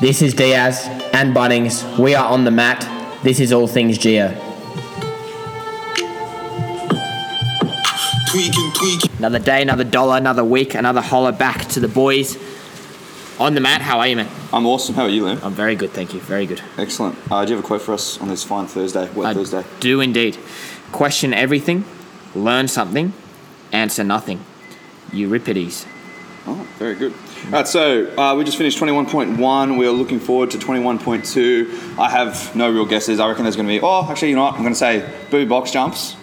[0.00, 1.98] This is Diaz and Bunnings.
[1.98, 2.86] We are on the mat.
[3.24, 4.28] This is all things Geo.
[8.30, 9.10] Tweaking, tweaking.
[9.18, 12.38] Another day, another dollar, another week, another holler back to the boys.
[13.40, 14.28] On the mat, how are you, man?
[14.52, 14.94] I'm awesome.
[14.94, 15.42] How are you, Liam?
[15.42, 16.20] I'm very good, thank you.
[16.20, 16.60] Very good.
[16.76, 17.16] Excellent.
[17.30, 19.64] Uh, do you have a quote for us on this fine Thursday, wet I Thursday?
[19.80, 20.38] do indeed.
[20.92, 21.84] Question everything,
[22.34, 23.12] learn something,
[23.72, 24.44] answer nothing.
[25.12, 25.86] Euripides.
[26.46, 27.14] Oh, very good.
[27.46, 29.78] All right, so uh, we just finished 21.1.
[29.78, 31.98] We are looking forward to 21.2.
[31.98, 33.20] I have no real guesses.
[33.20, 34.54] I reckon there's going to be, oh, actually, you know what?
[34.54, 36.14] I'm going to say boo box jumps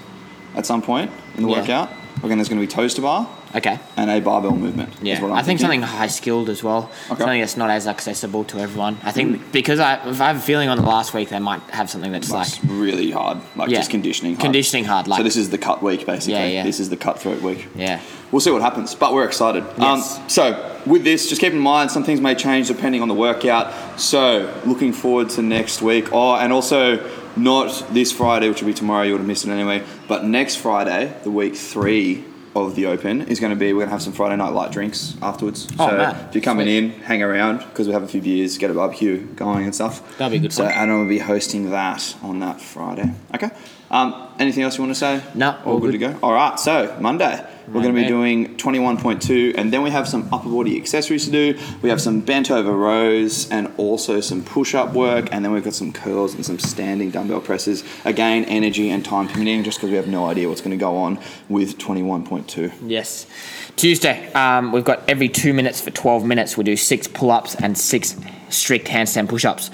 [0.55, 1.59] at some point in the Yeah.
[1.61, 1.89] workout.
[2.15, 3.77] Reckon there's going to be toes to bar Okay.
[3.97, 4.93] and a barbell movement.
[5.01, 5.57] Yeah, I think thinking.
[5.59, 6.89] something high skilled as well.
[7.11, 7.19] Okay.
[7.19, 8.97] Something that's not as accessible to everyone.
[9.03, 11.89] I think because I, I have a feeling on the last week they might have
[11.89, 13.77] something that's like That's really hard, like Yeah.
[13.77, 14.41] just conditioning hard.
[14.43, 16.33] Conditioning hard, like- so this is the cut week, basically.
[16.33, 16.63] Yeah, yeah.
[16.63, 17.67] This is the cutthroat week.
[17.75, 17.99] yeah.
[18.31, 19.63] We'll see what happens, but we're excited.
[19.77, 20.17] Yes.
[20.17, 23.13] Um, so, with this, just keep in mind some things may change depending on the
[23.13, 23.71] workout.
[23.99, 26.11] So, looking forward to next week.
[26.11, 26.97] Oh, and also
[27.35, 29.03] not this Friday, which will be tomorrow.
[29.03, 29.83] You would have missed it anyway.
[30.07, 32.23] But next Friday, the week three
[32.55, 33.73] of the Open is going to be.
[33.73, 35.67] We're going to have some Friday night light drinks afterwards.
[35.77, 36.27] Oh, so man.
[36.29, 36.77] if you're coming Sweet.
[36.77, 40.17] in, hang around because we have a few beers, get a barbecue going and stuff.
[40.17, 40.71] That'd be good So fun.
[40.73, 43.13] Anna will be hosting that on that Friday.
[43.33, 43.49] Okay.
[43.91, 45.21] Um, anything else you want to say?
[45.35, 45.99] No, all, all good, good.
[46.07, 46.19] to go.
[46.23, 46.57] All right.
[46.59, 50.77] So Monday we're going to be doing 21.2, and then we have some upper body
[50.77, 51.59] accessories to do.
[51.81, 55.63] We have some bent over rows and also some push up work, and then we've
[55.63, 57.83] got some curls and some standing dumbbell presses.
[58.03, 60.97] Again, energy and time permitting, just because we have no idea what's going to go
[60.97, 62.71] on with 21.2.
[62.85, 63.27] Yes.
[63.75, 66.55] Tuesday, um, we've got every two minutes for 12 minutes.
[66.55, 68.15] We'll do six pull ups and six
[68.49, 69.69] strict handstand push ups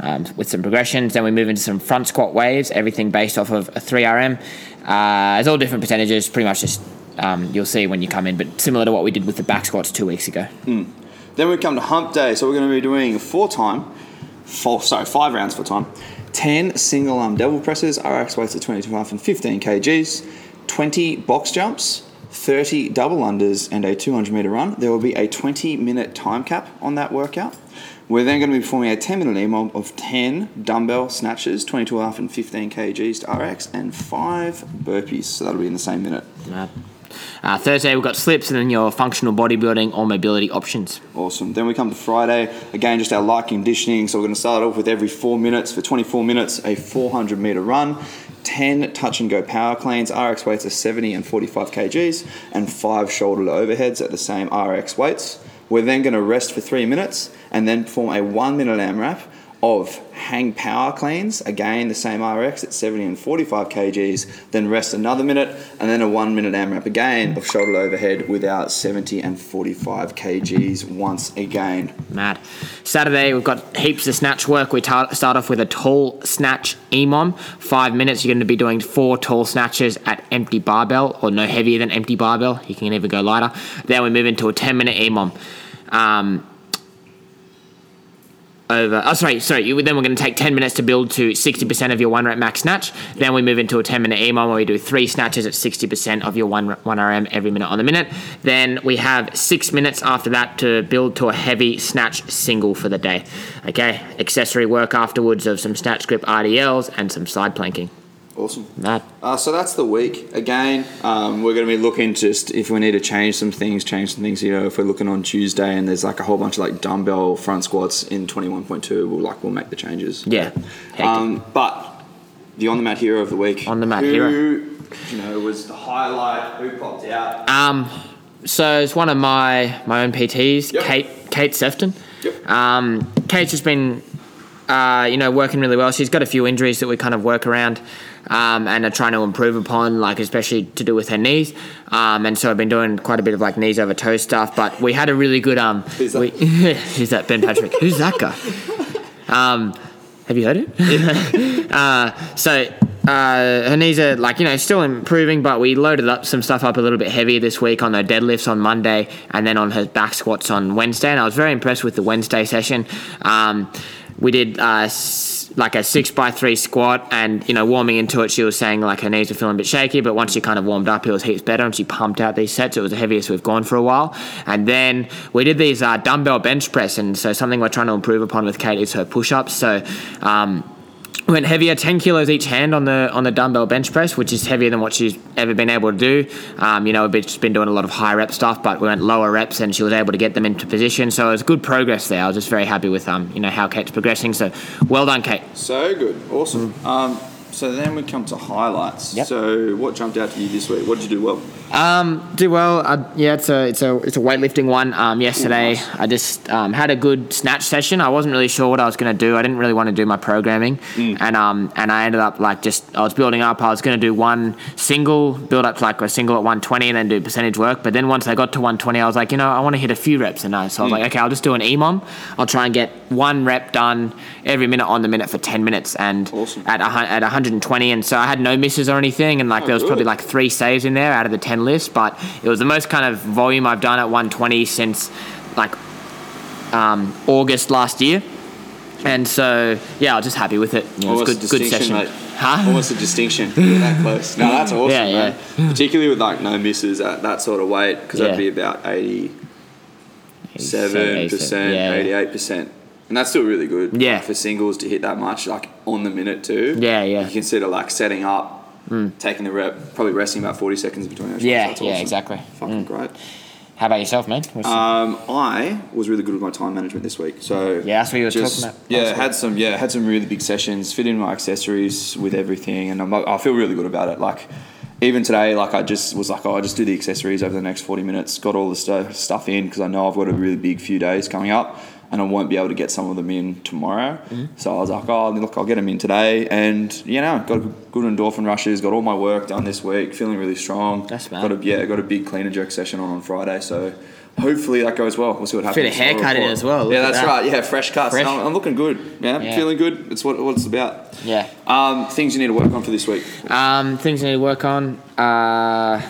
[0.00, 1.14] um, with some progressions.
[1.14, 4.40] Then we move into some front squat waves, everything based off of a 3RM.
[4.84, 6.80] Uh, it's all different percentages, pretty much just
[7.18, 9.42] um, you'll see when you come in, but similar to what we did with the
[9.42, 10.46] back squats two weeks ago.
[11.36, 13.90] Then we come to hump day, so we're going to be doing four time,
[14.44, 15.86] four, sorry, five rounds for time,
[16.32, 20.26] 10 single arm devil presses, RX weights at 22.5 and 15 kgs,
[20.66, 24.74] 20 box jumps, 30 double unders, and a 200 meter run.
[24.78, 27.56] There will be a 20 minute time cap on that workout.
[28.08, 32.18] We're then going to be performing a 10 minute EMOM of 10 dumbbell snatches, 22.5
[32.18, 35.24] and 15 kgs to RX, and 5 burpees.
[35.24, 36.24] So that'll be in the same minute.
[36.46, 36.68] Mad.
[37.42, 41.00] Uh, Thursday, we've got slips and then your functional bodybuilding or mobility options.
[41.14, 41.52] Awesome.
[41.52, 42.54] Then we come to Friday.
[42.72, 44.08] Again, just our light conditioning.
[44.08, 47.38] So we're going to start off with every four minutes for 24 minutes, a 400
[47.38, 47.98] meter run,
[48.44, 53.10] 10 touch and go power cleans, RX weights of 70 and 45 kgs, and five
[53.10, 55.38] shoulder to overheads at the same RX weights.
[55.68, 59.22] We're then going to rest for three minutes and then perform a one minute AMRAP
[59.62, 60.00] of
[60.32, 65.22] hang power cleans, again the same RX at 70 and 45 kgs, then rest another
[65.22, 70.14] minute, and then a one minute AMRAP again of shoulder overhead without 70 and 45
[70.14, 71.92] kgs once again.
[72.08, 72.38] Mad.
[72.82, 74.72] Saturday, we've got heaps of snatch work.
[74.72, 77.38] We ta- start off with a tall snatch EMOM.
[77.38, 81.46] Five minutes, you're going to be doing four tall snatches at empty barbell or no
[81.46, 82.58] heavier than empty barbell.
[82.66, 83.52] You can even go lighter.
[83.84, 85.36] Then we move into a 10 minute EMOM.
[85.90, 86.48] Um,
[88.72, 89.02] over.
[89.04, 89.62] Oh, sorry, sorry.
[89.64, 92.24] You, then we're going to take 10 minutes to build to 60% of your one
[92.24, 92.92] rep max snatch.
[93.14, 96.24] Then we move into a 10 minute EMOM where we do three snatches at 60%
[96.24, 98.08] of your one, one RM every minute on the minute.
[98.42, 102.88] Then we have six minutes after that to build to a heavy snatch single for
[102.88, 103.24] the day.
[103.66, 107.90] Okay, accessory work afterwards of some snatch grip RDLs and some side planking.
[108.36, 108.66] Awesome.
[108.76, 109.02] Mad.
[109.22, 110.32] Uh, so that's the week.
[110.34, 113.84] Again, um, we're going to be looking just if we need to change some things,
[113.84, 114.42] change some things.
[114.42, 116.80] You know, if we're looking on Tuesday and there's like a whole bunch of like
[116.80, 120.26] dumbbell front squats in 21.2, we'll like we'll make the changes.
[120.26, 120.50] Yeah.
[120.98, 122.02] Um, but
[122.56, 123.68] the on the mat hero of the week.
[123.68, 124.28] On the mat who, hero.
[125.10, 126.54] You know, was the highlight.
[126.60, 127.48] Who popped out?
[127.50, 127.88] Um,
[128.44, 130.84] so it's one of my my own PTs, Yep.
[130.84, 131.92] Kate Kate Sefton.
[132.22, 132.48] Yep.
[132.48, 134.02] Um, Kate's just been,
[134.68, 135.90] uh, you know, working really well.
[135.92, 137.80] She's got a few injuries that we kind of work around,
[138.28, 141.52] um, and are trying to improve upon, like especially to do with her knees.
[141.88, 144.56] Um, and so I've been doing quite a bit of like knees over toe stuff.
[144.56, 145.82] But we had a really good um.
[145.82, 146.20] Who's that?
[146.20, 146.30] We,
[146.96, 147.28] who's that?
[147.28, 147.78] Ben Patrick.
[147.80, 148.34] who's that guy?
[149.28, 149.74] Um,
[150.26, 151.72] have you heard it?
[151.72, 152.72] uh, so
[153.06, 156.62] uh, her knees are like you know still improving, but we loaded up some stuff
[156.62, 159.72] up a little bit heavier this week on her deadlifts on Monday, and then on
[159.72, 161.08] her back squats on Wednesday.
[161.10, 162.86] And I was very impressed with the Wednesday session.
[163.22, 163.72] Um,
[164.18, 164.88] we did uh,
[165.56, 168.80] like a six by three squat, and you know warming into it, she was saying
[168.80, 171.06] like her knees were feeling a bit shaky, but once she kind of warmed up,
[171.06, 172.76] it was heaps better, and she pumped out these sets.
[172.76, 174.16] It was the heaviest we've gone for a while,
[174.46, 177.94] and then we did these uh, dumbbell bench press, and so something we're trying to
[177.94, 179.52] improve upon with Kate is her push ups.
[179.52, 179.84] So.
[180.20, 180.68] Um,
[181.32, 184.46] went heavier, ten kilos each hand on the on the dumbbell bench press, which is
[184.46, 186.30] heavier than what she's ever been able to do.
[186.58, 188.88] Um, you know, we've just been doing a lot of high rep stuff, but we
[188.88, 191.10] went lower reps, and she was able to get them into position.
[191.10, 192.22] So it was good progress there.
[192.22, 194.32] I was just very happy with um, you know how Kate's progressing.
[194.32, 194.52] So
[194.88, 195.42] well done, Kate.
[195.54, 196.74] So good, awesome.
[196.84, 197.18] Um,
[197.52, 199.14] so then we come to highlights.
[199.14, 199.26] Yep.
[199.26, 200.86] So what jumped out to you this week?
[200.86, 201.42] What did you do well?
[201.72, 202.86] Um, do well.
[202.86, 204.92] Uh, yeah, it's a it's a it's a weightlifting one.
[204.92, 205.94] Um, yesterday nice.
[205.96, 208.00] I just um, had a good snatch session.
[208.00, 209.36] I wasn't really sure what I was going to do.
[209.36, 212.60] I didn't really want to do my programming, and um and I ended up like
[212.62, 213.62] just I was building up.
[213.62, 216.88] I was going to do one single, build up to like a single at 120,
[216.88, 217.82] and then do percentage work.
[217.82, 219.80] But then once I got to 120, I was like, you know, I want to
[219.80, 221.62] hit a few reps, and I, so I was like, okay, I'll just do an
[221.62, 222.04] EMOM.
[222.38, 224.12] I'll try and get one rep done
[224.44, 226.64] every minute on the minute for 10 minutes, and Awesome.
[226.66, 229.66] at a, at 120, and so I had no misses or anything, and like Oh,
[229.66, 232.48] there was probably like three saves in there out of the 10 list, but it
[232.48, 235.10] was the most kind of volume I've done at 120 since
[235.56, 235.74] like
[236.72, 238.22] um, August last year.
[239.04, 240.84] And so, yeah, I was just happy with it.
[241.00, 241.96] Know, it was good, a good session.
[241.96, 242.08] mate.
[242.36, 242.68] Huh?
[242.68, 243.50] Almost a distinction.
[243.56, 244.36] You're that close.
[244.38, 245.68] No, that's awesome, Yeah, man.
[245.70, 248.26] Particularly with like no misses at that sort of weight, because Yeah.
[248.28, 249.34] that'd be about 87%,
[250.54, 251.72] 87,
[252.06, 252.68] 88%.
[253.12, 254.00] And that's still really good.
[254.00, 254.20] Yeah.
[254.20, 256.78] For singles to hit that much, like on the minute too.
[256.80, 257.26] Yeah, yeah.
[257.26, 258.66] You consider like setting up,
[259.18, 261.44] taking the rep, probably resting about 40 seconds between those.
[261.44, 261.68] Yeah.
[261.68, 262.00] That's yeah, awesome.
[262.00, 262.40] exactly.
[262.54, 263.10] Fucking great.
[263.76, 264.44] How about yourself, man?
[264.64, 267.36] Um, I was really good with my time management this week.
[267.40, 268.90] So Yeah, that's what you were just- talking about.
[268.90, 272.88] Yeah, had some yeah had some really big sessions, fit in my accessories with everything,
[272.88, 274.20] and I'm, I feel really good about it.
[274.20, 274.48] Like
[275.02, 277.60] even today, like I just was like, oh, I just do the accessories over the
[277.60, 278.38] next 40 minutes.
[278.38, 280.98] Got all the stu- stuff in because I know I've got a really big few
[280.98, 281.78] days coming up.
[282.12, 284.18] And I won't be able to get some of them in tomorrow.
[284.28, 284.56] Mm-hmm.
[284.56, 286.46] So I was like, oh, look, I'll get them in today.
[286.46, 287.60] And, you know, got
[287.90, 291.06] good endorphin rushes, got all my work done this week, feeling really strong.
[291.06, 291.40] That's mad.
[291.40, 293.60] Got a, yeah, got a big clean and jerk session on on Friday.
[293.60, 293.94] So
[294.38, 295.32] hopefully that goes well.
[295.32, 295.86] We'll see what happens.
[295.86, 297.26] Fit a haircut in as well, look Yeah, that's that.
[297.26, 297.46] right.
[297.46, 298.14] Yeah, fresh cuts.
[298.14, 298.26] Fresh.
[298.26, 298.98] I'm, I'm looking good.
[299.20, 299.56] Yeah, Yeah.
[299.56, 300.12] feeling good.
[300.12, 301.18] It's what, what it's about.
[301.24, 301.48] yeah.
[301.66, 303.24] Um, things you need to work on for this week.
[303.50, 304.98] Um, things I need to work on.
[305.16, 306.02] Uh.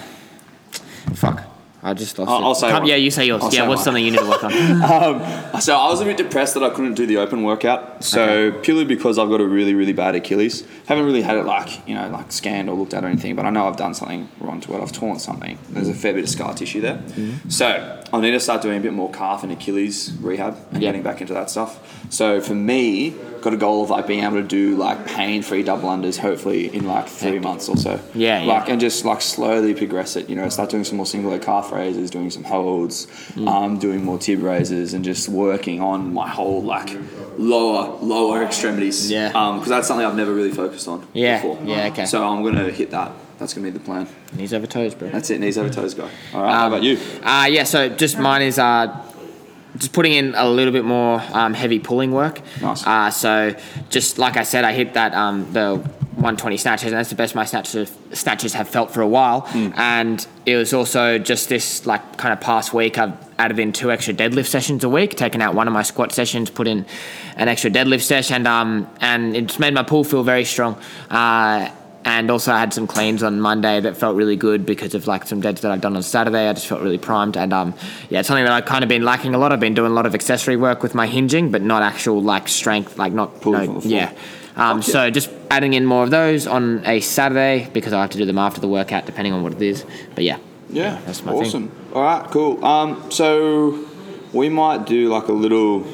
[1.84, 2.44] I just lost I'll-.
[2.44, 2.88] I'll say Come- one.
[2.88, 3.42] Yeah, you say yours.
[3.42, 3.84] I'll yeah, say what's one.
[3.86, 4.52] something you need to work on?
[5.52, 8.04] Um, so I was a bit depressed that I couldn't do the open workout.
[8.04, 10.64] So purely because I've got a really, really bad Achilles.
[10.86, 13.46] Haven't really had it like you know like scanned or looked at or anything, but
[13.46, 14.80] I know I've done something wrong to it.
[14.80, 15.58] I've torn something.
[15.70, 16.96] There's a fair bit of scar tissue there.
[16.98, 17.48] Mm-hmm.
[17.48, 20.88] So I need to start doing a bit more calf and Achilles rehab and Yeah.
[20.90, 22.04] getting back into that stuff.
[22.10, 25.88] So for me, got a goal of like being able to do like pain-free double
[25.88, 28.00] unders, hopefully in like three months or so.
[28.14, 28.52] Yeah, yeah.
[28.52, 30.30] Like and just like slowly progress it.
[30.30, 33.48] You know, start doing some more single leg calf raises, doing some holds, Mm.
[33.48, 36.96] um, doing more tib raises, and just working on my whole like
[37.38, 39.10] lower lower extremities.
[39.10, 39.28] Yeah.
[39.28, 41.06] because that's something I've never really focused on.
[41.12, 41.58] Yeah, Before.
[41.64, 42.06] yeah, okay.
[42.06, 43.12] So I'm gonna hit that.
[43.38, 44.06] That's gonna be the plan.
[44.36, 45.08] Knees over toes, bro.
[45.08, 45.40] That's it.
[45.40, 46.08] Knees over toes, guy.
[46.32, 46.52] All right.
[46.54, 46.98] how Um, about you?
[47.22, 48.86] Uh, yeah, so just mine is uh,
[49.76, 52.40] just putting in a little bit more um, heavy pulling work.
[52.60, 52.86] Nice.
[52.86, 53.54] Uh, so
[53.88, 57.34] just like I said, I hit that um, the 120 snatches, and that's the best
[57.34, 59.40] my snatches snatches have felt for a while.
[59.40, 59.70] Hmm.
[59.76, 63.90] And it was also just this like kind of past week, I've added in two
[63.90, 66.84] extra deadlift sessions a week, taken out one of my squat sessions, put in
[67.36, 70.78] an extra deadlift session, and um, and it's made my pull feel very strong.
[71.10, 71.70] Uh,
[72.04, 75.26] and also I had some cleans on Monday that felt really good because of like
[75.26, 76.48] some deads that I'd done on Saturday.
[76.48, 77.74] I just felt really primed and um
[78.10, 79.52] yeah, it's something that I've kind of been lacking a lot.
[79.52, 82.48] I've been doing a lot of accessory work with my hinging, but not actual like
[82.48, 83.92] strength, like not Pulling no- from the floor.
[84.00, 84.12] yeah.
[84.54, 88.18] Um, so just adding in more of those on a Saturday because I have to
[88.18, 89.86] do them after the workout, depending on what it is.
[90.14, 90.36] But yeah,
[90.68, 91.68] Yeah, that's my awesome.
[91.68, 91.94] thing.
[91.94, 92.62] All right, cool.
[92.62, 93.82] Um, so
[94.34, 95.84] we might do like a little,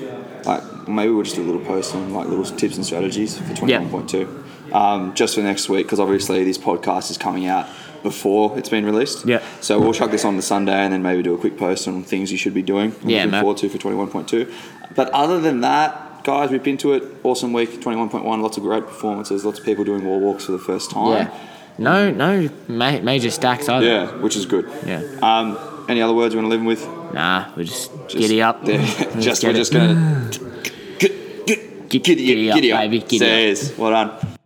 [0.89, 3.77] maybe we'll just do a little post on like little tips and strategies for twenty
[3.79, 7.67] one point two, um, just for next week because obviously this podcast is coming out
[8.03, 9.27] before it's been released.
[9.27, 9.43] Yeah.
[9.61, 12.03] So we'll chuck this on the Sunday and then maybe do a quick post on
[12.05, 12.95] things you should be doing.
[13.05, 14.53] Yeah, looking forward to for twenty one point two.
[14.95, 16.05] But other than that.
[16.25, 17.03] Guys, we've been to it.
[17.23, 18.43] Awesome week, 21.1.
[18.43, 19.47] Lots of great performances.
[19.47, 21.13] Lots of people doing wall walks for the first time.
[21.29, 21.39] Yeah.
[21.79, 23.87] No, no ma- major stacks either.
[23.87, 24.69] Yeah, which is good.
[24.85, 25.01] Yeah.
[25.23, 25.57] Um,
[25.89, 27.15] any other words you want to leave them with?
[27.15, 28.63] Nah, we're just, Just- giddy up.
[28.69, 30.29] Yeah, Let's just we're just gonna
[31.89, 34.38] get, get, Gid- giddy, giddy up, giddy up, baby, giddy